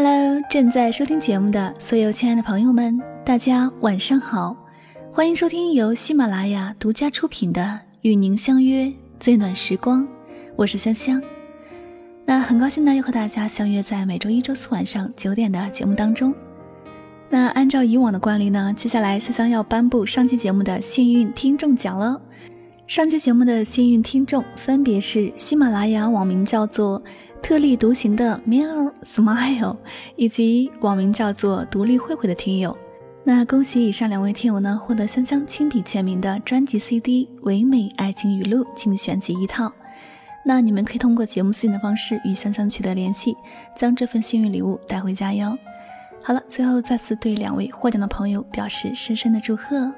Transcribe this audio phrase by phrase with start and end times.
[0.00, 4.56] Hello，正在收听节目的所有亲爱的朋友们，大家晚上好，
[5.10, 7.62] 欢迎收听由喜马拉雅独家出品的
[8.02, 10.04] 《与您相约最暖时光》，
[10.54, 11.20] 我是香香。
[12.24, 16.32] 那很高兴呢，又和大家相约在每周一、周四晚上九点的节目当中。
[17.28, 22.22] 那按照以往的惯例呢，接下来香香要颁布上期节目的幸运听众奖了。
[22.86, 27.02] 上期节目的幸运听众分别是喜马拉雅网名叫做。
[27.42, 28.68] 特立独行的喵
[29.02, 29.76] smile，
[30.16, 32.76] 以及网名叫做独立慧慧的听友，
[33.24, 39.72] 那恭喜以上两位听友呢，获得香香亲笔签名的专辑 CD《唯美爱情语录精选集》一套。
[40.44, 43.36] 那你们可以通过节目私信的方式与香香取得联系，
[43.76, 45.56] 将这份幸运礼物带回家哟。
[46.22, 49.92] 好了，最后再次对两位获奖的朋友表示深深的祝贺。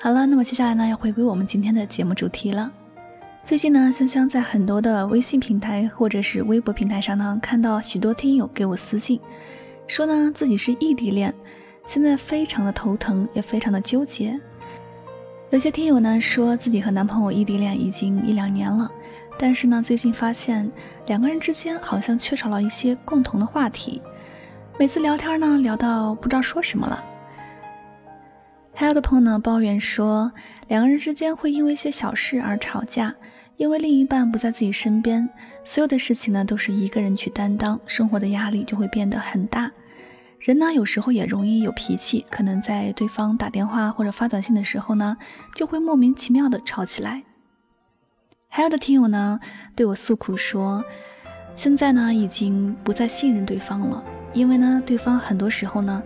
[0.00, 2.70] 好了，那么接下来呢，要回归我们今天的节目主题了。
[3.42, 9.20] 最近呢，香香在很多的微信平台或者是微博平台上呢，看到许多听友给我私信，
[9.88, 11.34] 说呢自己是异地恋，
[11.84, 14.38] 现在非常的头疼，也非常的纠结。
[15.50, 18.88] 有些听友呢说自己和男朋友异地恋已经一两年了，
[19.36, 20.70] 但是呢最近发现
[21.06, 24.00] 两个人之间好像缺少了一些共同的话题，
[24.78, 27.04] 每次聊天呢聊到不知道说什么了。
[28.80, 30.30] 还有的朋友呢抱怨说，
[30.68, 33.12] 两个人之间会因为一些小事而吵架，
[33.56, 35.28] 因为另一半不在自己身边，
[35.64, 39.68] 所有的事情呢都是一个人去担当，生活的压力就会变得很大。
[40.38, 45.16] 人呢有时候也容易有脾气，可能在对方打电话或者发短信的时候呢，
[45.56, 47.24] 就会莫名其妙的吵起来。
[48.46, 49.40] 还有的听友呢
[49.74, 50.84] 对我诉苦说，
[51.56, 56.00] 现在呢已经不再信任对方了，因为呢对方很多时候呢。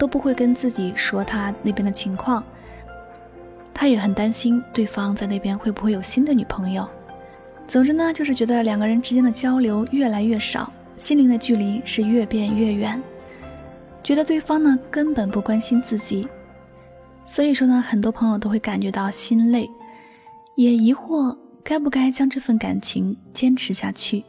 [0.00, 2.42] 都不会跟自己说他那边的情况，
[3.74, 6.88] 他也很担心对方在那边会不会有新的女朋友。
[7.68, 12.98] 总之呢，就是觉得两个人之间的交流越来越少，心灵的距离是越变越远，
[14.02, 16.26] 觉得对方呢根本不关心自己。
[17.26, 19.68] 所以说呢，很多朋友都会感觉到心累，
[20.56, 24.24] 也疑惑该不该将这份感情坚持下去。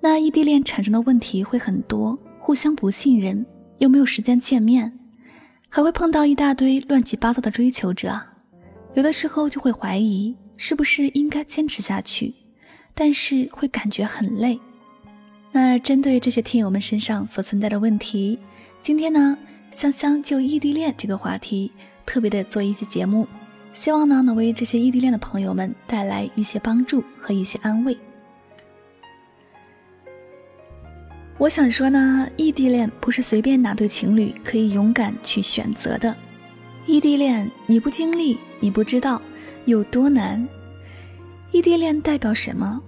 [0.00, 3.46] 那异地恋产生的问题会很多，互相不信任。
[3.80, 4.96] 又没有时间见面，
[5.68, 8.20] 还会碰到一大堆乱七八糟的追求者，
[8.94, 12.32] 有的时候就会怀疑是不是应该坚持下去，
[12.94, 14.58] 但是会感觉很累。
[15.50, 18.38] 那针对这些听友们身上所存在的问题，
[18.80, 19.36] 今天呢，
[19.72, 21.72] 香香就异地恋这个话题
[22.04, 23.26] 特别的做一期节目，
[23.72, 27.96] 希望呢能为这些异地恋的朋友们带来一些帮助和一些安慰。
[31.40, 36.14] 我想说呢，异地恋不是随便哪对情侣可以勇敢去选择的。
[36.84, 39.22] 异地恋你不经历，你不知道
[39.64, 40.46] 有多难。
[41.50, 42.78] 异地恋代表什么？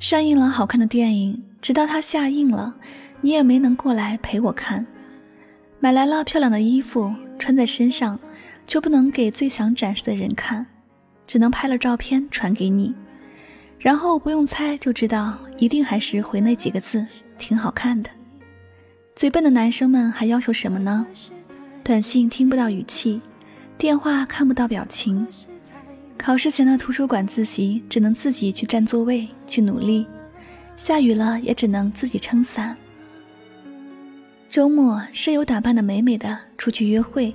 [0.00, 2.74] 上映了好看的电影，直到它下映了，
[3.20, 4.86] 你也没能过来陪我看。
[5.78, 8.18] 买来了漂亮的衣服，穿在身上，
[8.66, 10.64] 却不能给最想展示的人看，
[11.26, 12.94] 只能拍了照片传给你，
[13.78, 17.06] 然后不用猜就知道，一定还是回那几个字。
[17.42, 18.10] 挺好看的。
[19.16, 21.04] 嘴笨的男生们还要求什么呢？
[21.82, 23.20] 短信听不到语气，
[23.76, 25.26] 电话看不到表情，
[26.16, 30.06] 考试前的图书馆自习只能自己去占座位去努力，
[30.76, 32.76] 下雨了也只能自己撑伞。
[34.48, 37.34] 周末室友打扮的美美的出去约会，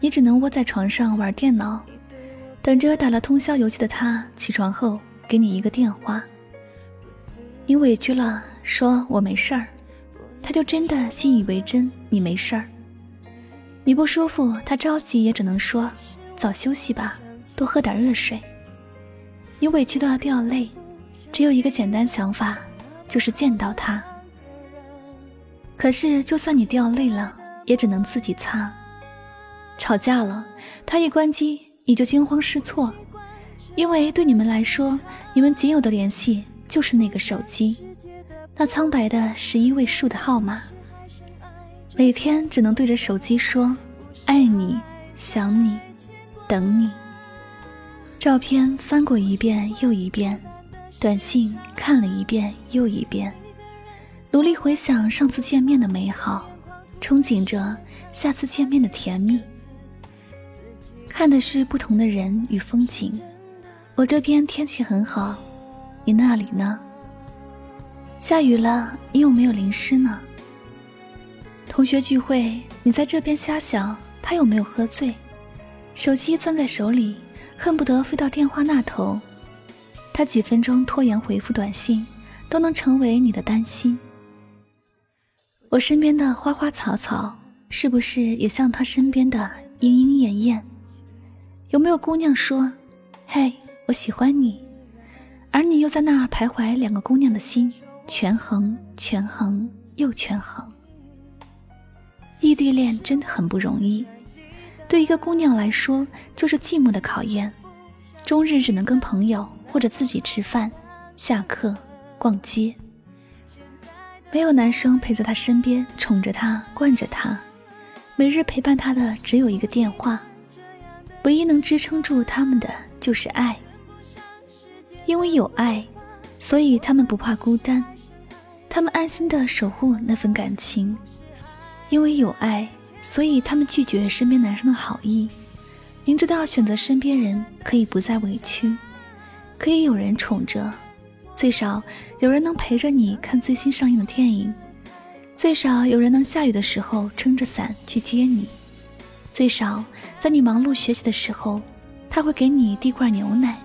[0.00, 1.84] 你只能窝在床上玩电脑，
[2.62, 6.24] 等着打了通宵游戏的他起床后给你一个电话。
[7.66, 8.42] 你委屈了。
[8.66, 9.66] 说我没事儿，
[10.42, 11.92] 他就真的信以为真。
[12.08, 12.64] 你没事儿，
[13.84, 15.90] 你不舒服，他着急也只能说
[16.34, 17.18] 早休息吧，
[17.54, 18.40] 多喝点热水。
[19.60, 20.70] 你委屈到掉泪，
[21.30, 22.56] 只有一个简单想法，
[23.06, 24.02] 就是见到他。
[25.76, 27.36] 可是就算你掉泪了，
[27.66, 28.72] 也只能自己擦。
[29.76, 30.42] 吵架了，
[30.86, 32.90] 他一关机，你就惊慌失措，
[33.76, 34.98] 因为对你们来说，
[35.34, 37.76] 你们仅有的联系就是那个手机。
[38.56, 40.62] 那苍白的十一位数的号码，
[41.96, 43.76] 每天只能对着手机说
[44.26, 44.80] “爱你、
[45.14, 45.78] 想你、
[46.46, 46.90] 等你”。
[48.18, 50.40] 照片翻过一遍又一遍，
[51.00, 53.32] 短信看了一遍又一遍，
[54.30, 56.48] 努力回想上次见面的美好，
[57.00, 57.76] 憧憬着
[58.12, 59.40] 下次见面的甜蜜。
[61.08, 63.20] 看的是不同的人与风景。
[63.94, 65.36] 我这边天气很好，
[66.04, 66.78] 你那里呢？
[68.18, 70.20] 下雨了，你有没有淋湿呢？
[71.68, 75.14] 同学聚会，你在这边瞎想，他有没有喝醉？
[75.94, 77.16] 手机攥在手里，
[77.56, 79.18] 恨不得飞到电话那头。
[80.12, 82.06] 他几分钟拖延回复短信，
[82.48, 83.98] 都能成为你的担心。
[85.70, 87.36] 我身边的花花草草，
[87.68, 90.64] 是不是也像他身边的莺莺燕燕？
[91.70, 92.70] 有没有姑娘说
[93.26, 93.52] ：“嘿，
[93.86, 94.63] 我喜欢你”，
[95.54, 97.72] 而你又在那儿徘徊两个姑娘的心，
[98.08, 100.68] 权衡、权衡又权衡。
[102.40, 104.04] 异地恋真的很不容易，
[104.88, 106.04] 对一个姑娘来说，
[106.34, 107.52] 就是寂寞的考验，
[108.24, 110.68] 终日只能跟朋友或者自己吃饭、
[111.16, 111.72] 下课、
[112.18, 112.74] 逛街。
[114.32, 117.38] 没有男生陪在她身边，宠着她，惯着她，
[118.16, 120.20] 每日陪伴她的只有一个电话。
[121.22, 122.68] 唯一能支撑住他们的
[122.98, 123.56] 就是爱，
[125.06, 125.84] 因为有爱，
[126.38, 127.84] 所以他们不怕孤单，
[128.68, 130.96] 他们安心的守护那份感情。
[131.90, 132.66] 因为有爱，
[133.02, 135.28] 所以他们拒绝身边男生的好意，
[136.04, 138.74] 明知道选择身边人可以不再委屈，
[139.58, 140.72] 可以有人宠着，
[141.36, 141.82] 最少
[142.20, 144.52] 有人能陪着你看最新上映的电影，
[145.36, 148.48] 最少有人能下雨的时候撑着伞去接你，
[149.30, 149.84] 最少
[150.18, 151.60] 在你忙碌学习的时候，
[152.08, 153.60] 他会给你递罐牛奶，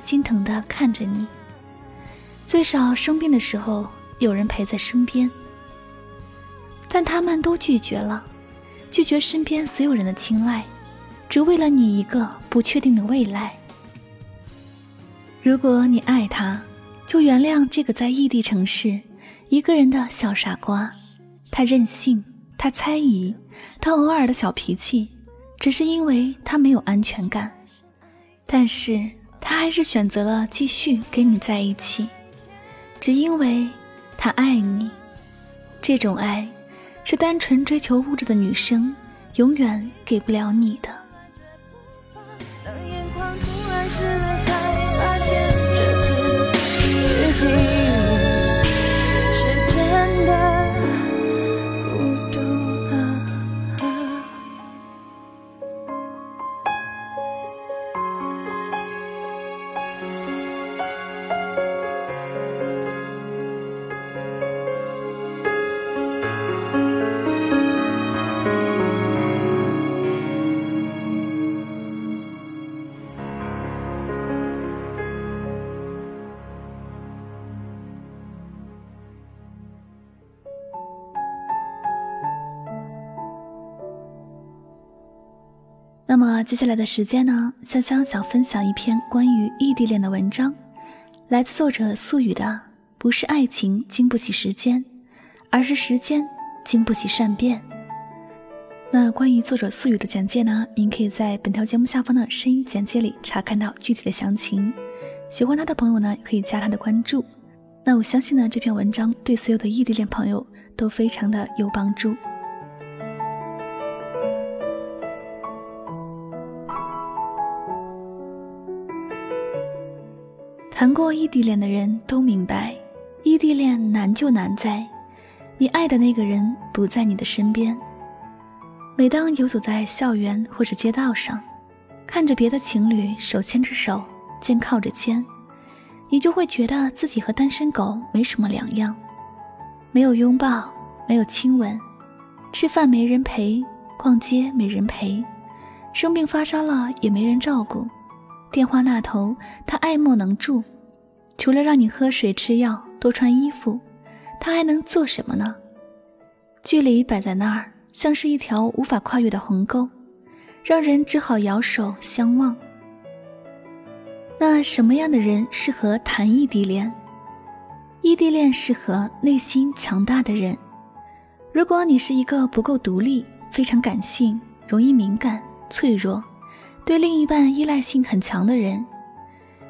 [0.00, 1.26] 心疼的看着你，
[2.46, 3.88] 最少生病的时候
[4.18, 5.30] 有人陪在身边。
[6.88, 8.24] 但他们都拒绝了，
[8.90, 10.64] 拒绝身边所有人的青睐，
[11.28, 13.54] 只为了你一个不确定的未来。
[15.42, 16.60] 如果你爱他，
[17.06, 19.00] 就原谅这个在异地城市
[19.48, 20.90] 一个人的小傻瓜。
[21.50, 22.24] 他任性，
[22.58, 23.34] 他猜疑，
[23.80, 25.08] 他偶尔的小脾气，
[25.58, 27.52] 只是因为他没有安全感。
[28.44, 29.10] 但是
[29.40, 32.08] 他还是选择了继续跟你在一起，
[33.00, 33.68] 只因为
[34.16, 34.90] 他爱你。
[35.80, 36.46] 这种爱。
[37.08, 38.92] 是单纯追求物质的女生，
[39.36, 40.90] 永远给不了你的。
[86.08, 90.54] 那么接下来的时间呢，香香想分享一篇关于异地恋的文章，
[91.28, 92.60] 来自作者素雨的。
[92.98, 94.82] 不是爱情经不起时间，
[95.50, 96.26] 而是时间
[96.64, 97.60] 经不起善变。
[98.90, 104.72] 那关于作者素雨的简介呢，您可以在本条节目下方的声音简介里查看到具体的详情。
[105.28, 107.24] 喜欢他的朋友呢，可以加他的关注。
[107.84, 110.44] 那我相信呢，这篇文章对所有的异地恋朋友
[110.74, 112.16] 都非常的有帮助。
[120.78, 122.76] 谈过异地恋的人都明白，
[123.22, 124.86] 异地恋难就难在，
[125.56, 127.74] 你爱的那个人不在你的身边。
[128.94, 131.40] 每当游走在校园或是街道上，
[132.06, 134.04] 看着别的情侣手牵着手、
[134.38, 135.24] 肩靠着肩，
[136.10, 138.94] 你就会觉得自己和单身狗没什么两样，
[139.92, 140.70] 没有拥抱，
[141.08, 141.80] 没有亲吻，
[142.52, 143.64] 吃饭没人陪，
[143.96, 145.24] 逛街没人陪，
[145.94, 147.88] 生病发烧了也没人照顾。
[148.50, 149.36] 电话那头，
[149.66, 150.62] 他爱莫能助，
[151.36, 153.78] 除了让你喝水、吃药、多穿衣服，
[154.40, 155.54] 他还能做什么呢？
[156.62, 159.88] 距离摆在那儿，像是一条无法跨越的鸿沟，
[160.64, 162.56] 让人只好摇手相望。
[164.38, 166.92] 那什么样的人适合谈异地恋？
[168.02, 170.56] 异地恋适合内心强大的人。
[171.52, 176.22] 如果你是一个不够独立、非常感性、容易敏感、脆弱。
[176.86, 178.86] 对另一半依赖性很强的人，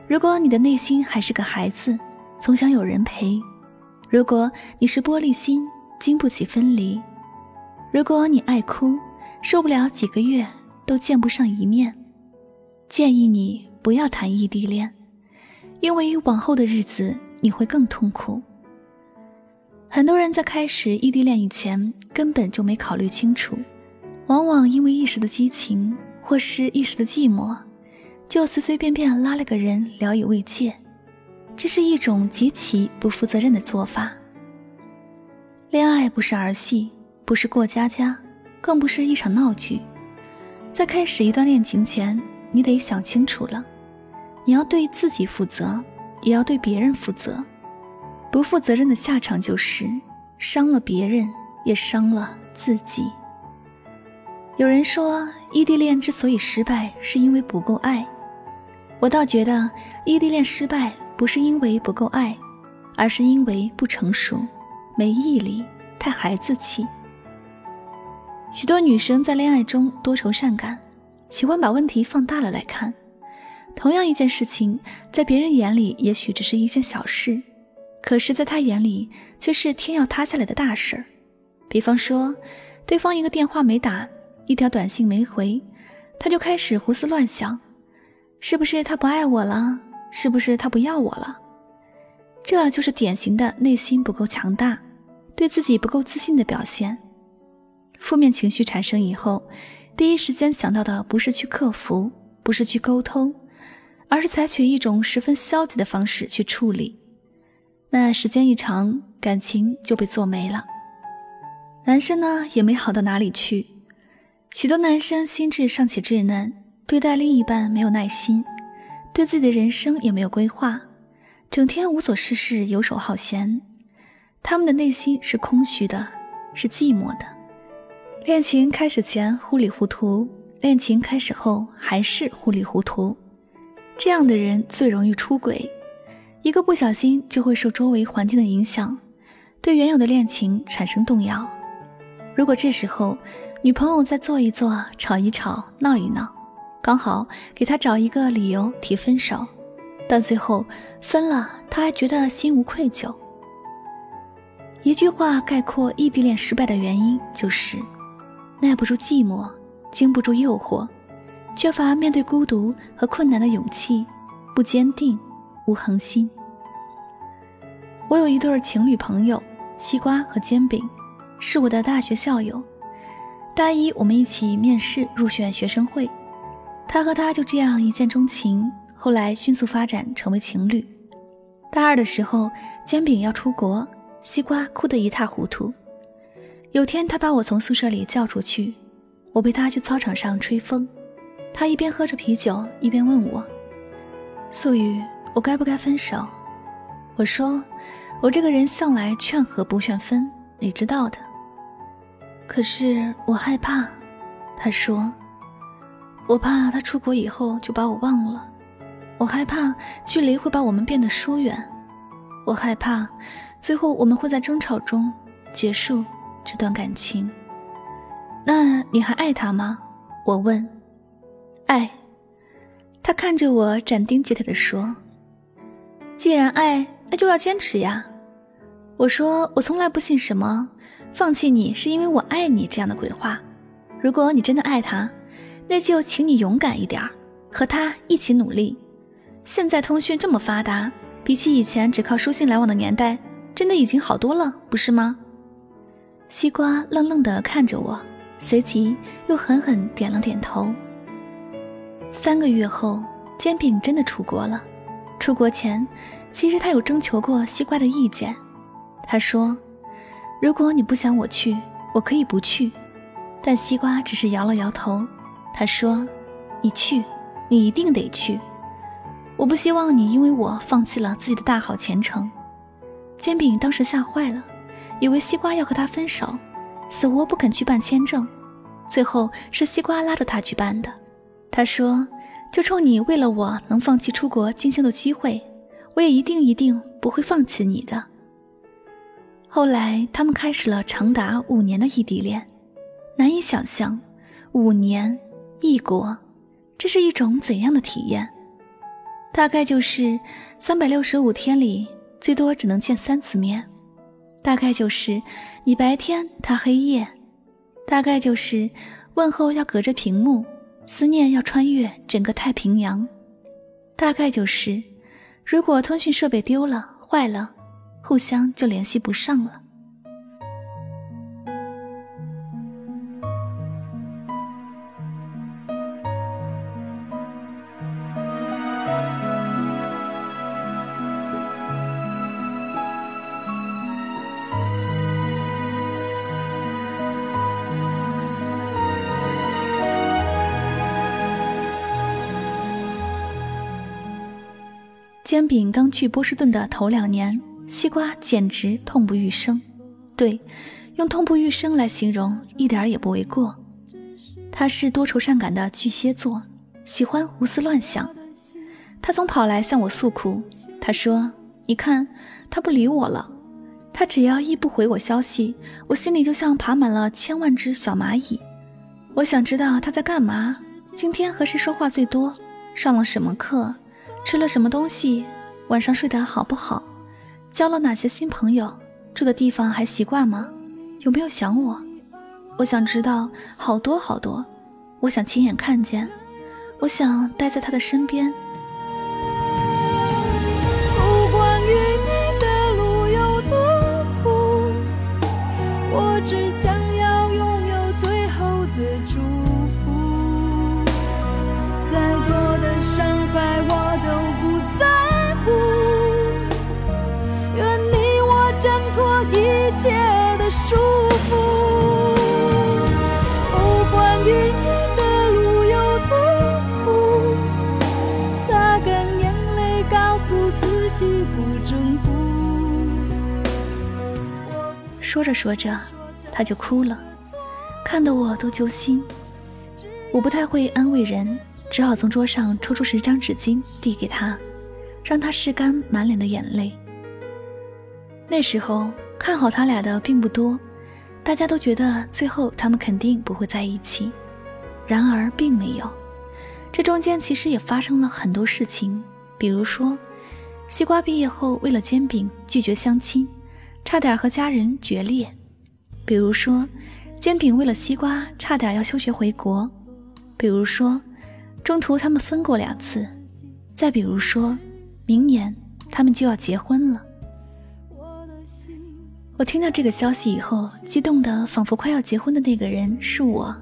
[0.06, 1.98] 如果你的内心还是个孩子，
[2.38, 3.40] 总想有人陪；
[4.10, 5.66] 如果你是玻璃心，
[5.98, 7.00] 经不起分离；
[7.90, 8.98] 如果你爱哭，
[9.40, 10.46] 受不了几个月
[10.84, 11.94] 都见不上一面，
[12.90, 14.92] 建议你不要谈异地恋，
[15.80, 18.42] 因为往后的日子你会更痛苦。
[19.88, 23.56] 很多人在开始异地恋以前根本就没考虑清楚，
[24.26, 25.96] 往往因为一时的激情。
[26.28, 27.56] 或是一时的寂寞，
[28.28, 30.74] 就随随便便拉了个人聊以慰藉，
[31.56, 34.10] 这是一种极其不负责任的做法。
[35.70, 36.90] 恋爱不是儿戏，
[37.24, 38.18] 不是过家家，
[38.60, 39.80] 更不是一场闹剧。
[40.72, 43.64] 在开始一段恋情前，你得想清楚了，
[44.44, 45.80] 你要对自己负责，
[46.22, 47.40] 也要对别人负责。
[48.32, 49.88] 不负责任的下场就是
[50.38, 51.28] 伤了别人，
[51.64, 53.04] 也伤了自己。
[54.58, 58.06] 有人说，异地恋之所以失败，是因为不够爱。
[58.98, 59.70] 我倒觉得，
[60.06, 62.34] 异地恋失败不是因为不够爱，
[62.96, 64.40] 而是因为不成熟、
[64.96, 65.62] 没毅力、
[65.98, 66.86] 太孩子气。
[68.54, 70.78] 许多女生在恋爱中多愁善感，
[71.28, 72.92] 喜欢把问题放大了来看。
[73.74, 74.80] 同样一件事情，
[75.12, 77.38] 在别人眼里也许只是一件小事。
[78.02, 81.04] 可是，在他眼里却是天要塌下来的大事儿。
[81.68, 82.34] 比方说，
[82.86, 84.08] 对方一个电话没打，
[84.46, 85.60] 一条短信没回，
[86.18, 87.58] 他就开始胡思乱想：
[88.40, 89.78] 是不是他不爱我了？
[90.10, 91.36] 是不是他不要我了？
[92.44, 94.78] 这就是典型的内心不够强大，
[95.34, 96.96] 对自己不够自信的表现。
[97.98, 99.42] 负面情绪产生以后，
[99.96, 102.10] 第一时间想到的不是去克服，
[102.42, 103.34] 不是去沟通，
[104.08, 106.98] 而是采取一种十分消极的方式去处理。
[107.90, 110.64] 那时间一长，感情就被做没了。
[111.84, 113.66] 男生呢，也没好到哪里去。
[114.52, 116.52] 许多男生心智尚且稚嫩，
[116.86, 118.42] 对待另一半没有耐心，
[119.12, 120.80] 对自己的人生也没有规划，
[121.50, 123.60] 整天无所事事，游手好闲。
[124.42, 126.06] 他们的内心是空虚的，
[126.54, 127.26] 是寂寞的。
[128.24, 130.26] 恋情开始前糊里糊涂，
[130.60, 133.14] 恋情开始后还是糊里糊涂。
[133.98, 135.70] 这样的人最容易出轨。
[136.42, 138.96] 一个不小心就会受周围环境的影响，
[139.60, 141.46] 对原有的恋情产生动摇。
[142.36, 143.16] 如果这时候
[143.66, 146.32] 女朋友再做一做、吵一吵、闹一闹，
[146.80, 149.44] 刚好给他找一个理由提分手，
[150.08, 150.64] 但最后
[151.00, 153.12] 分了，他还觉得心无愧疚。
[154.84, 157.76] 一句话概括异地恋失败的原因就是：
[158.60, 159.50] 耐不住寂寞，
[159.90, 160.86] 经不住诱惑，
[161.56, 164.06] 缺乏面对孤独和困难的勇气，
[164.54, 165.18] 不坚定。
[165.66, 166.30] 无恒心。
[168.08, 169.42] 我有一对情侣朋友，
[169.76, 170.88] 西瓜和煎饼，
[171.40, 172.62] 是我的大学校友。
[173.56, 176.06] 大一我们一起面试入选学生会，
[176.86, 180.86] 他和他就这样一见钟情，后来迅速发展成为情侣。
[181.72, 182.50] 大二的时候，
[182.84, 183.88] 煎饼要出国，
[184.20, 185.72] 西瓜哭得一塌糊涂。
[186.72, 188.74] 有天他把我从宿舍里叫出去，
[189.32, 190.86] 我陪他去操场上吹风，
[191.54, 193.42] 他一边喝着啤酒，一边问我
[194.52, 196.26] ：“素雨。”我该不该分手？
[197.16, 197.62] 我说，
[198.22, 201.18] 我这个人向来劝和不劝分，你知道的。
[202.46, 203.86] 可是我害怕。
[204.56, 205.12] 他说，
[206.26, 208.48] 我怕他出国以后就把我忘了，
[209.18, 209.74] 我害怕
[210.04, 211.56] 距离会把我们变得疏远，
[212.46, 213.06] 我害怕
[213.60, 215.12] 最后我们会在争吵中
[215.52, 216.04] 结束
[216.42, 217.30] 这段感情。
[218.46, 219.78] 那你还爱他吗？
[220.24, 220.66] 我问。
[221.66, 221.90] 爱。
[223.02, 224.96] 他看着我，斩钉截铁地说。
[226.16, 228.04] 既然爱，那就要坚持呀！
[228.96, 230.68] 我说，我从来不信什么
[231.16, 233.40] 放弃你是因为我爱你这样的鬼话。
[234.02, 235.08] 如果你真的爱他，
[235.66, 237.02] 那就请你勇敢一点，
[237.50, 238.76] 和他一起努力。
[239.42, 240.92] 现在通讯这么发达，
[241.24, 243.16] 比起以前只靠书信来往的年代，
[243.54, 245.16] 真的已经好多了，不是吗？
[246.28, 247.98] 西瓜愣愣地看着我，
[248.38, 248.94] 随即
[249.26, 250.70] 又狠狠点了点头。
[252.12, 253.02] 三个月后，
[253.38, 254.62] 煎饼真的出国了。
[255.18, 255.88] 出国前，
[256.30, 258.36] 其实他有征求过西瓜的意见。
[259.08, 259.56] 他说
[260.40, 261.56] ：“如果你不想我去，
[261.94, 262.70] 我可以不去。”
[263.42, 265.06] 但西瓜只是摇了摇头。
[265.54, 266.06] 他说
[266.60, 267.04] ：“你去，
[267.48, 268.38] 你一定得去。
[269.36, 272.30] 我不希望你因为我放弃了自己的大好前程。”
[273.18, 274.42] 煎饼当时吓坏了，
[275.00, 276.36] 以为西瓜要和他分手，
[276.90, 278.26] 死活不肯去办签证。
[278.88, 280.92] 最后是西瓜拉着他去办的。
[281.50, 282.06] 他说。
[282.52, 285.42] 就冲你为了我能放弃出国进修的机会，
[285.94, 288.02] 我也一定一定不会放弃你的。
[289.56, 292.46] 后来他们开始了长达五年的异地恋，
[293.16, 293.98] 难以想象，
[294.52, 295.18] 五年
[295.62, 296.14] 异国，
[296.76, 298.28] 这是一种怎样的体验？
[299.32, 300.20] 大概就是
[300.58, 301.88] 三百六十五天里
[302.20, 303.64] 最多只能见三次面，
[304.42, 305.22] 大概就是
[305.64, 307.08] 你白天他黑夜，
[307.86, 308.68] 大概就是
[309.14, 310.44] 问候要隔着屏幕。
[310.86, 313.08] 思念要穿越整个太平洋，
[313.96, 314.82] 大概就是，
[315.46, 317.50] 如果通讯设备丢了、坏了，
[318.08, 319.62] 互相就联系不上了。
[345.24, 349.60] 煎饼刚去波士顿的头两年西瓜简直痛不欲生。
[350.14, 350.40] 对，
[350.94, 353.54] 用痛不欲生来形容一点也不为过。
[354.50, 356.42] 他是多愁善感的巨蟹座，
[356.84, 358.08] 喜欢胡思乱想。
[359.02, 360.42] 他总跑来向我诉苦。
[360.80, 361.30] 他说
[361.66, 362.06] ：“你看，
[362.48, 363.28] 他不理我了。
[363.92, 365.54] 他只要一不回我消息，
[365.88, 368.40] 我心里就像爬满了千万只小蚂蚁。
[369.14, 370.56] 我想知道他在干嘛，
[370.94, 372.32] 今天和谁说话最多，
[372.74, 373.74] 上了什么课，
[374.24, 375.24] 吃了什么东西，
[375.68, 376.82] 晚上睡得好不好，
[377.56, 378.70] 交了哪些新朋友，
[379.14, 380.46] 住的地方还习惯吗？
[381.00, 381.82] 有没有想我？”
[382.58, 384.44] 我想知道好多好多，
[385.00, 386.06] 我想亲眼看见，
[386.78, 388.30] 我想待在他的身边。
[425.16, 425.74] 说着说着，
[426.30, 426.98] 他就哭了，
[427.82, 429.02] 看得我都揪心。
[430.12, 431.38] 我不太会安慰人，
[431.70, 434.36] 只好从桌上抽出十张纸巾递给他，
[435.02, 436.70] 让他拭干满脸的眼泪。
[438.28, 440.60] 那时候看好他俩的并不多，
[441.24, 444.12] 大家都觉得最后他们肯定不会在一起。
[444.86, 445.88] 然而并没有，
[446.70, 449.02] 这中间其实也发生了很多事情，
[449.38, 449.96] 比如说，
[450.68, 453.26] 西瓜毕业后为了煎饼拒绝相亲。
[453.86, 455.28] 差点和家人决裂，
[456.04, 456.68] 比如说，
[457.20, 459.64] 煎饼为了西瓜差点要休学回国；
[460.36, 461.00] 比如说，
[461.62, 463.06] 中途他们分过两次；
[463.76, 464.58] 再比如说，
[465.06, 465.54] 明年
[465.88, 467.00] 他们就要结婚了。
[469.38, 473.54] 我听到这个消息以后，激动的仿佛快要结婚的那个人是我。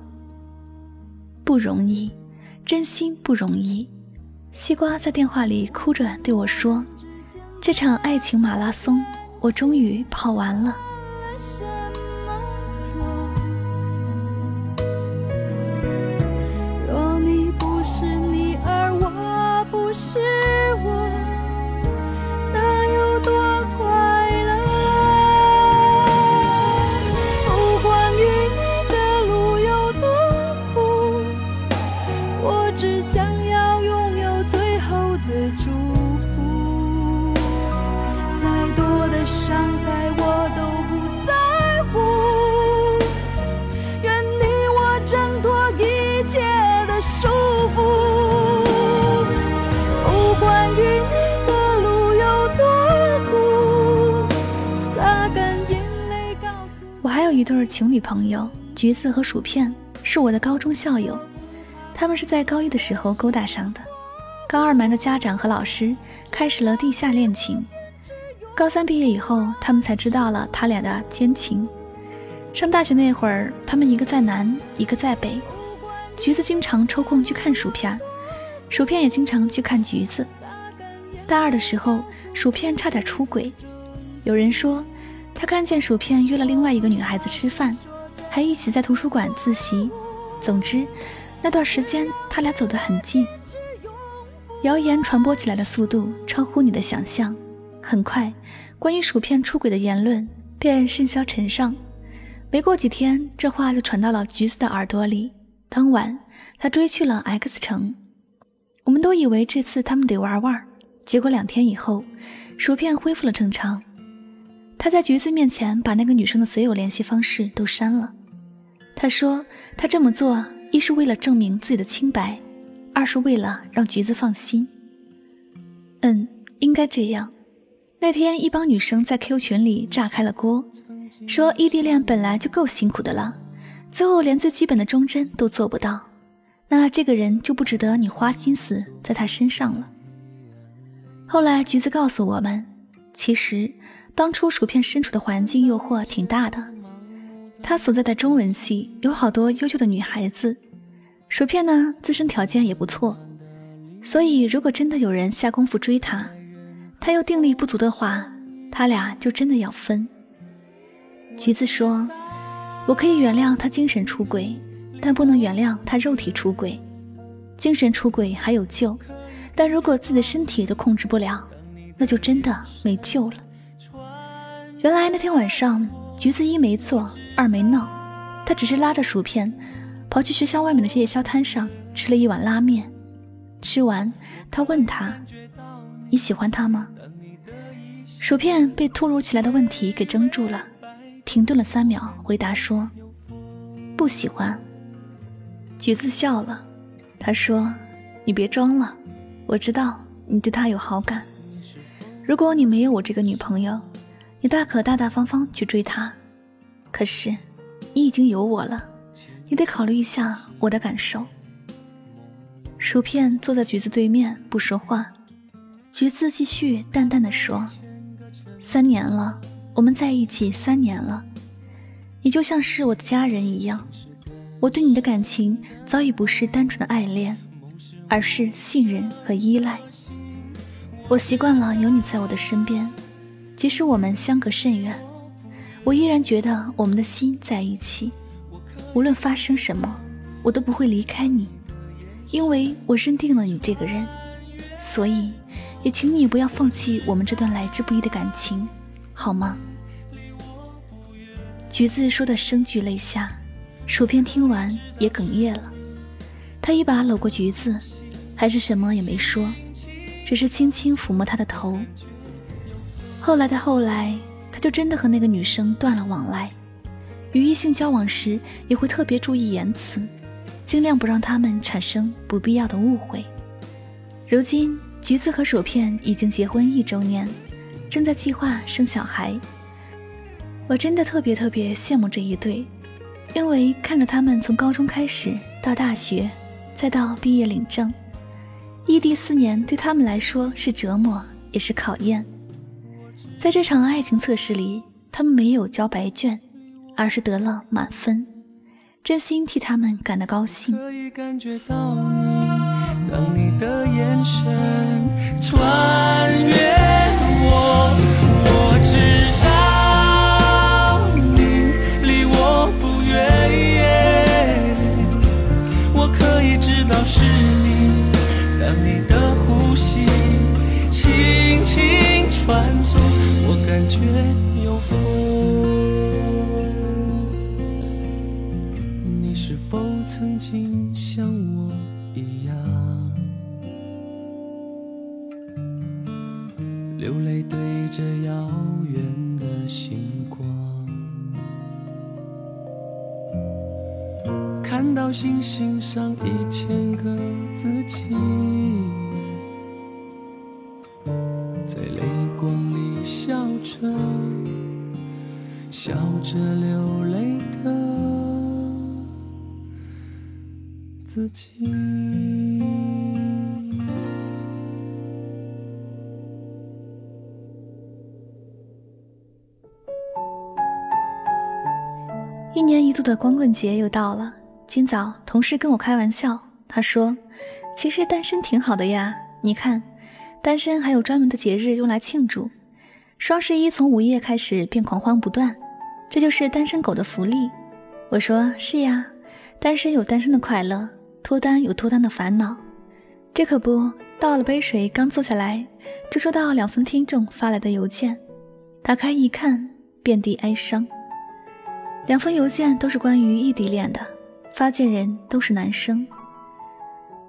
[1.44, 2.10] 不容易，
[2.64, 3.86] 真心不容易。
[4.52, 6.82] 西瓜在电话里哭着对我说
[7.60, 9.04] ：“这场爱情马拉松。”
[9.44, 10.74] 我终于跑完了。
[16.88, 20.18] 若你不是你，而我不是
[20.82, 21.03] 我。
[57.44, 59.70] 一对情侣朋友，橘子和薯片
[60.02, 61.14] 是我的高中校友，
[61.92, 63.82] 他们是在高一的时候勾搭上的，
[64.48, 65.94] 高二瞒着家长和老师
[66.30, 67.62] 开始了地下恋情，
[68.54, 71.68] 高三毕业以后，他们才知道了他俩的奸情。
[72.54, 75.38] 上大学那会儿，他们一个在南，一个在北，
[76.16, 78.00] 橘子经常抽空去看薯片，
[78.70, 80.26] 薯片也经常去看橘子。
[81.26, 82.00] 大二的时候，
[82.32, 83.52] 薯片差点出轨，
[84.22, 84.82] 有人说。
[85.34, 87.76] 他看见薯片约了另外一个女孩子吃饭，
[88.30, 89.90] 还一起在图书馆自习。
[90.40, 90.86] 总之，
[91.42, 93.26] 那段时间他俩走得很近。
[94.62, 97.36] 谣言传播起来的速度超乎你的想象，
[97.82, 98.32] 很快，
[98.78, 100.26] 关于薯片出轨的言论
[100.58, 101.74] 便甚嚣尘上。
[102.50, 105.32] 没过几天，这话就传到了橘子的耳朵里。
[105.68, 106.18] 当晚，
[106.56, 107.94] 他追去了 X 城。
[108.84, 110.64] 我们都以为这次他们得玩玩，
[111.04, 112.04] 结果两天以后，
[112.56, 113.82] 薯片恢复了正常。
[114.76, 118.12] 他在橘子面前把那个女生的所有联系方式都删了。
[118.94, 119.44] 他说
[119.76, 122.38] 他这么做一是为了证明自己的清白，
[122.92, 124.68] 二是为了让橘子放心。
[126.02, 127.32] 嗯，应该这样。
[127.98, 130.64] 那天一帮女生在 Q 群里炸开了锅，
[131.26, 133.34] 说异地恋本来就够辛苦的了，
[133.90, 136.00] 最后连最基本的忠贞都做不到，
[136.68, 139.90] 那这个人就不值得你花心思在他身上了。
[141.26, 142.66] 后来橘子告诉我们，
[143.14, 143.72] 其实。
[144.14, 146.62] 当初薯片身处的环境诱惑挺大的，
[147.60, 150.56] 他所在的中文系有好多优秀的女孩子，
[151.28, 153.18] 薯片呢自身条件也不错，
[154.02, 156.30] 所以如果真的有人下功夫追他，
[157.00, 158.24] 他又定力不足的话，
[158.70, 160.06] 他俩就真的要分。
[161.36, 162.08] 橘子说
[162.86, 164.54] ：“我可以原谅他精神出轨，
[165.00, 166.80] 但不能原谅他肉体出轨。
[167.58, 168.96] 精神出轨还有救，
[169.56, 171.48] 但如果自己的身体都控制不了，
[171.98, 173.36] 那就真的没救了。
[174.84, 177.88] 原来那天晚上，橘子一没做，二没闹，
[178.44, 179.50] 他只是拉着薯片，
[180.10, 182.92] 跑去学校外面的夜宵摊上吃了一碗拉面。
[183.62, 184.12] 吃完，
[184.50, 185.16] 他问他
[186.12, 186.86] ：“你喜欢他吗？”
[188.20, 190.62] 薯片被突如其来的问题给怔住了，
[191.24, 192.86] 停顿了三秒，回答说
[193.96, 194.60] ：“不喜欢。”
[195.80, 196.62] 橘子笑了，
[197.18, 197.72] 他说
[198.26, 198.94] ：“你别装了，
[199.46, 201.22] 我知道你对他有好感。
[202.22, 203.80] 如果你没有我这个女朋友。”
[204.44, 206.12] 你大可大大方方去追他，
[206.90, 207.34] 可是
[207.94, 208.86] 你已经有我了，
[209.48, 211.24] 你得考虑一下我的感受。
[212.76, 215.10] 薯片坐在橘子对面不说话，
[215.90, 217.66] 橘子继续淡淡的说
[218.60, 219.40] ：“三年了，
[219.74, 221.24] 我们在一起三年了，
[222.20, 223.88] 你就像是我的家人一样，
[224.60, 227.34] 我对你的感情早已不是单纯的爱恋，
[228.10, 229.80] 而是信任和依赖。
[231.08, 232.86] 我习惯了有你在我的身边。”
[233.56, 234.94] 即使我们相隔甚远，
[235.84, 238.10] 我依然觉得我们的心在一起。
[238.94, 239.96] 无论发生什么，
[240.42, 241.48] 我都不会离开你，
[242.30, 244.06] 因为我认定了你这个人。
[244.78, 245.32] 所以，
[245.82, 248.68] 也请你不要放弃我们这段来之不易的感情，
[249.12, 249.56] 好吗？
[251.70, 253.32] 橘子说的声俱泪下，
[253.86, 255.72] 薯片听完也哽咽了。
[256.60, 257.76] 他一把搂过橘子，
[258.36, 259.50] 还是什么也没说，
[260.24, 261.78] 只是轻轻抚摸她的头。
[263.26, 264.14] 后来的后来，
[264.52, 266.50] 他就真的和那个女生断了往来。
[267.32, 269.98] 与异性交往时，也会特别注意言辞，
[270.66, 273.24] 尽量不让他们产生不必要的误会。
[274.28, 277.26] 如今，橘子和薯片已经结婚一周年，
[277.88, 279.34] 正在计划生小孩。
[280.66, 282.62] 我真的特别特别羡慕这一对，
[283.32, 285.32] 因为看着他们从高中开始
[285.62, 286.28] 到大学，
[286.76, 287.90] 再到毕业领证，
[288.86, 292.22] 异地四年对他们来说是折磨，也是考验。
[293.44, 296.40] 在这场爱情测试里，他们没有交白卷，
[296.96, 298.26] 而是得了满分。
[299.02, 300.74] 真心替他们感到高兴。
[300.74, 302.48] 可以感觉到你，
[303.10, 304.46] 当你的眼神
[305.42, 306.54] 穿越
[307.44, 307.92] 我，
[308.46, 308.96] 我知
[309.44, 311.42] 道你
[312.02, 314.74] 离我不远，
[315.92, 317.20] 我可以知道是
[317.62, 318.08] 你，
[318.58, 319.03] 当你
[323.74, 323.98] 感觉
[324.64, 324.96] 有风，
[329.20, 331.72] 你是否曾经像我
[332.14, 332.54] 一样，
[336.96, 337.58] 流泪对
[337.90, 338.48] 着遥
[338.84, 339.02] 远
[339.40, 340.46] 的星光，
[344.62, 347.16] 看到星星上一千个
[347.56, 348.14] 自己。
[355.84, 355.92] 笑
[356.22, 357.70] 着流泪的
[361.04, 361.62] 自己。
[372.54, 374.34] 一年一度的光棍节又到了，
[374.66, 377.14] 今早同事跟我开玩笑，他说
[377.76, 379.82] ：“其实单身挺好的呀，你看，
[380.40, 382.48] 单身还有专门的节日用来庆祝。”
[383.18, 385.54] 双十一从午夜开始便狂欢不断，
[386.14, 387.50] 这就是单身狗的福利。
[388.08, 389.04] 我说是呀，
[389.58, 390.88] 单身有单身的快乐，
[391.24, 392.56] 脱单有脱单的烦恼。
[393.34, 395.66] 这可不，倒了杯水，刚坐下来，
[396.12, 398.16] 就收到两封听众发来的邮件。
[398.80, 399.68] 打开一看，
[400.04, 400.86] 遍地哀伤。
[402.06, 403.98] 两封邮件都是关于异地恋的，
[404.52, 406.06] 发件人都是男生。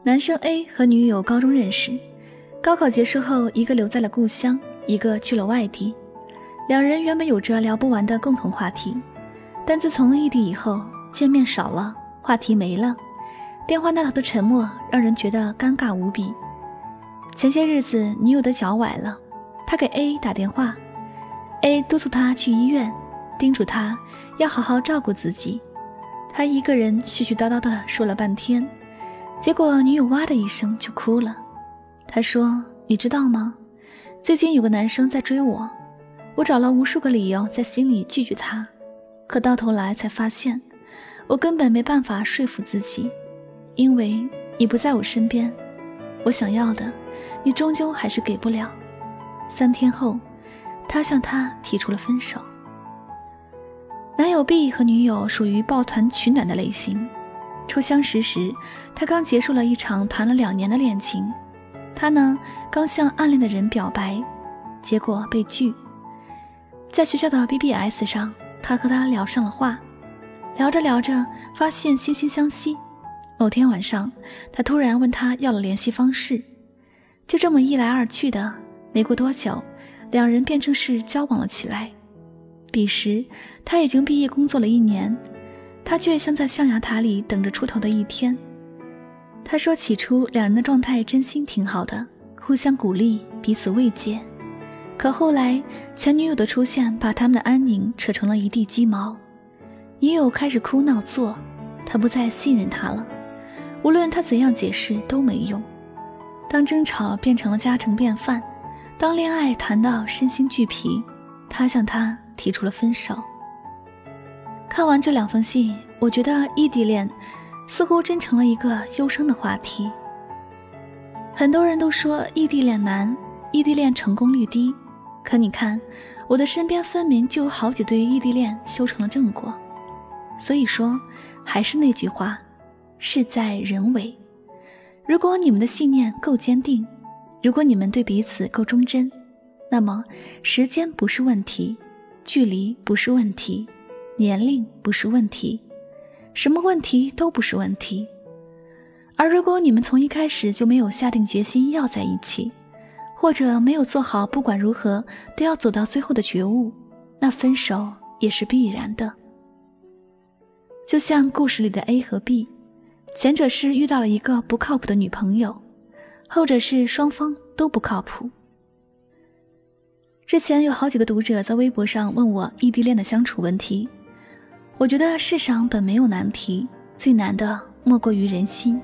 [0.03, 1.91] 男生 A 和女友高中认识，
[2.61, 4.59] 高考结束后，一个留在了故乡。
[4.85, 5.95] 一个去了外地，
[6.67, 8.97] 两人原本有着聊不完的共同话题，
[9.65, 12.95] 但自从异地以后，见面少了，话题没了，
[13.67, 16.33] 电话那头的沉默让人觉得尴尬无比。
[17.35, 19.15] 前些日子，女友的脚崴了，
[19.67, 20.75] 他给 A 打电话
[21.61, 22.91] ，A 督促他去医院，
[23.37, 23.95] 叮嘱他
[24.37, 25.61] 要好好照顾自己。
[26.33, 28.67] 他一个人絮絮叨叨的说了半天，
[29.39, 31.35] 结果女友哇的一声就哭了。
[32.07, 33.53] 他说：“你知道吗？”
[34.23, 35.69] 最近有个男生在追我，
[36.35, 38.67] 我找了无数个理由在心里拒绝他，
[39.25, 40.61] 可到头来才发现，
[41.27, 43.09] 我根本没办法说服自己，
[43.75, 45.51] 因为你不在我身边，
[46.25, 46.91] 我想要的，
[47.41, 48.69] 你终究还是给不了。
[49.49, 50.19] 三天后，
[50.89, 52.41] 他向他提出了分手。
[54.17, 57.07] 男友 B 和女友属于抱团取暖的类型，
[57.65, 58.53] 初相识时，
[58.93, 61.25] 他刚结束了一场谈了两年的恋情。
[61.95, 62.37] 他呢，
[62.69, 64.21] 刚向暗恋的人表白，
[64.81, 65.73] 结果被拒。
[66.95, 69.77] 在学校的 BBS 上，他和他聊上了话，
[70.55, 72.73] 聊着聊着发现惺惺相惜。
[73.37, 74.09] 某天晚上，
[74.49, 76.41] 他突然问他要了联系方式，
[77.27, 78.49] 就这么一来二去的，
[78.93, 79.61] 没过多久，
[80.09, 81.91] 两人便正式交往了起来。
[82.71, 83.25] 彼时
[83.65, 85.13] 他已经毕业工作了一年，
[85.83, 88.37] 他却像在象牙塔里等着出头的一天。
[89.43, 92.07] 他说起初两人的状态真心挺好的，
[92.39, 94.17] 互相鼓励，彼此慰藉。
[94.97, 95.61] 可后来
[95.95, 99.15] 前女友的出现把他们的安宁扯成了一地鸡毛，
[99.99, 101.33] 女友开始哭闹作，
[101.85, 103.05] 他不再信任她了。
[103.81, 105.61] 无论他怎样解释都没用。
[106.49, 108.43] 当争吵变成了家常便饭，
[108.97, 111.01] 当恋爱谈到身心俱疲，
[111.49, 113.17] 他向他提出了分手。
[114.67, 117.09] 看完这两封信，我觉得异地恋
[117.67, 119.89] 似乎真成了一个忧伤的话题。
[121.33, 123.15] 很多人都说异地恋难，
[123.51, 124.73] 异地恋成功率低，
[125.25, 125.81] 可你看，
[126.27, 129.53] 我的身边分明就有好几对异地恋修成了正果。
[130.39, 130.97] 所以说，
[131.43, 132.39] 还是那句话。
[132.97, 134.15] 事在人为。
[135.05, 136.87] 如果你们的信念够坚定，
[137.43, 139.11] 如果你们对彼此够忠贞，
[139.69, 140.03] 那么
[140.41, 141.75] 时间不是问题，
[142.23, 143.67] 距离不是问题，
[144.17, 145.59] 年龄不是问题，
[146.33, 148.07] 什么问题都不是问题。
[149.17, 152.51] 而如果你们从一开始就没有下定决心要在一起，
[153.25, 155.03] 或者没有做好不管如何
[155.35, 156.71] 都要走到最后的觉悟，
[157.19, 159.11] 那分手也是必然的。
[160.87, 162.47] 就像故事里的 A 和 B。
[163.15, 165.59] 前者是遇到了一个不靠谱的女朋友，
[166.29, 168.29] 后者是双方都不靠谱。
[170.27, 173.89] 之前有好几个读者在微博上问我异地恋的相处问题，
[174.77, 178.79] 我觉得世上本没有难题，最难的莫过于人心。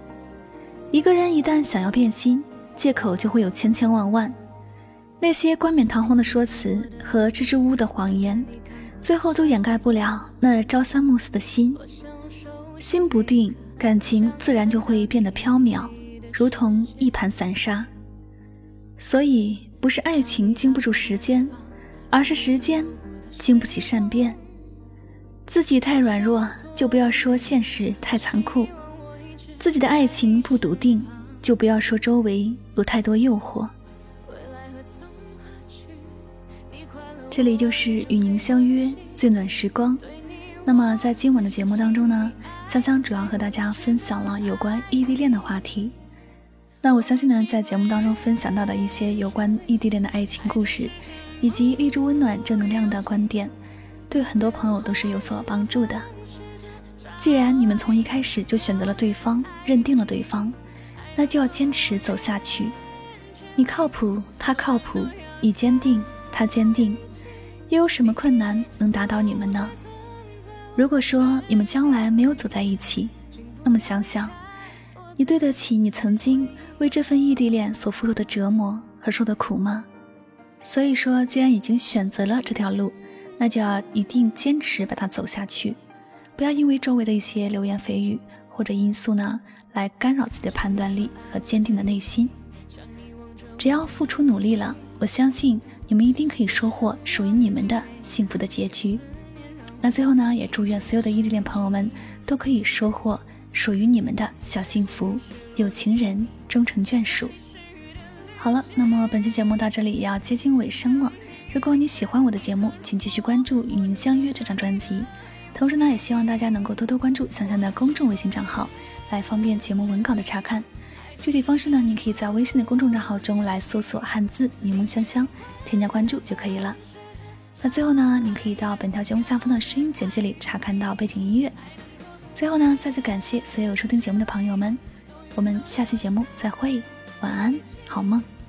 [0.89, 2.43] 一个人一旦想要变心，
[2.75, 4.33] 借口就会有千千万万，
[5.19, 8.43] 那些冠冕堂皇的说辞和支支吾吾的谎言，
[9.01, 11.75] 最后都掩盖不了那朝三暮四的心，
[12.79, 13.53] 心不定。
[13.77, 15.89] 感情自然就会变得飘渺，
[16.31, 17.83] 如同一盘散沙。
[18.95, 21.49] 所以，不是爱情经不住时间，
[22.11, 22.85] 而是时间
[23.39, 24.35] 经不起善变。
[25.47, 28.67] 自己太软弱，就不要说现实太残酷；
[29.57, 31.03] 自己的爱情不笃定，
[31.41, 33.67] 就不要说周围有太多诱惑。
[37.29, 39.97] 这里就是与您相约最暖时光。
[40.63, 42.31] 那么，在今晚的节目当中呢？
[42.67, 45.91] 香香主要和大家分享了有关异地恋的话题。
[46.81, 50.89] 那我相信呢，在节目当中分享到的一些有关异地恋的爱情故事，
[51.41, 53.49] 以及励志温暖正能量的观点，
[54.09, 56.01] 对很多朋友都是有所帮助的。
[57.17, 60.51] 既然你们从一开始就选择了对方，认定了对方，
[61.15, 62.69] 那就要坚持走下去。
[63.55, 65.01] 你靠谱，他靠谱；
[65.39, 66.95] 你坚定，他坚定。
[67.69, 69.69] 又有什么困难能打倒你们呢？
[70.75, 73.09] 如果说你们将来没有走在一起，
[73.63, 74.29] 那么想想，
[75.15, 76.47] 你对得起你曾经
[76.79, 79.85] 为这份异地恋所付出的折磨和受的苦吗？
[80.61, 82.91] 所以说，既然已经选择了这条路，
[83.37, 85.75] 那就要一定坚持把它走下去，
[86.35, 88.19] 不要因为周围的一些流言蜚语
[88.49, 89.39] 或者因素呢，
[89.73, 92.29] 来干扰自己的判断力和坚定的内心。
[93.57, 98.99] 只要付出努力了，我相信你们一定可以收获属于你们的幸福的结局。
[99.79, 101.89] 那最后呢，也祝愿所有的异地恋朋友们
[102.25, 103.19] 都可以收获
[103.51, 105.15] 属于你们的小幸福，
[105.55, 107.29] 有情人终成眷属。
[108.37, 111.11] 好了，那么本期节目到这里也要接近尾声了。
[111.53, 115.03] 如果你喜欢我的节目，请继续关注《与您相约》这张专辑。
[115.53, 118.69] 同时呢，也希望大家能够多多关注香香的公众微信账号，
[119.11, 120.63] 来方便节目文稿的查看。
[121.21, 125.27] 具体方式呢，您可以在微信的公众账号中来搜索汉字“柠檬香香”，
[125.65, 126.75] 添加关注就可以了。
[127.61, 131.51] 那最后呢，您可以到本条节目下方的声音简介里查看到背景音乐。
[132.33, 134.75] 最后呢，再次感谢所有收听节目的朋友们，
[135.35, 136.81] 我们下期节目再会，
[137.21, 137.53] 晚安，
[137.85, 138.40] 好梦。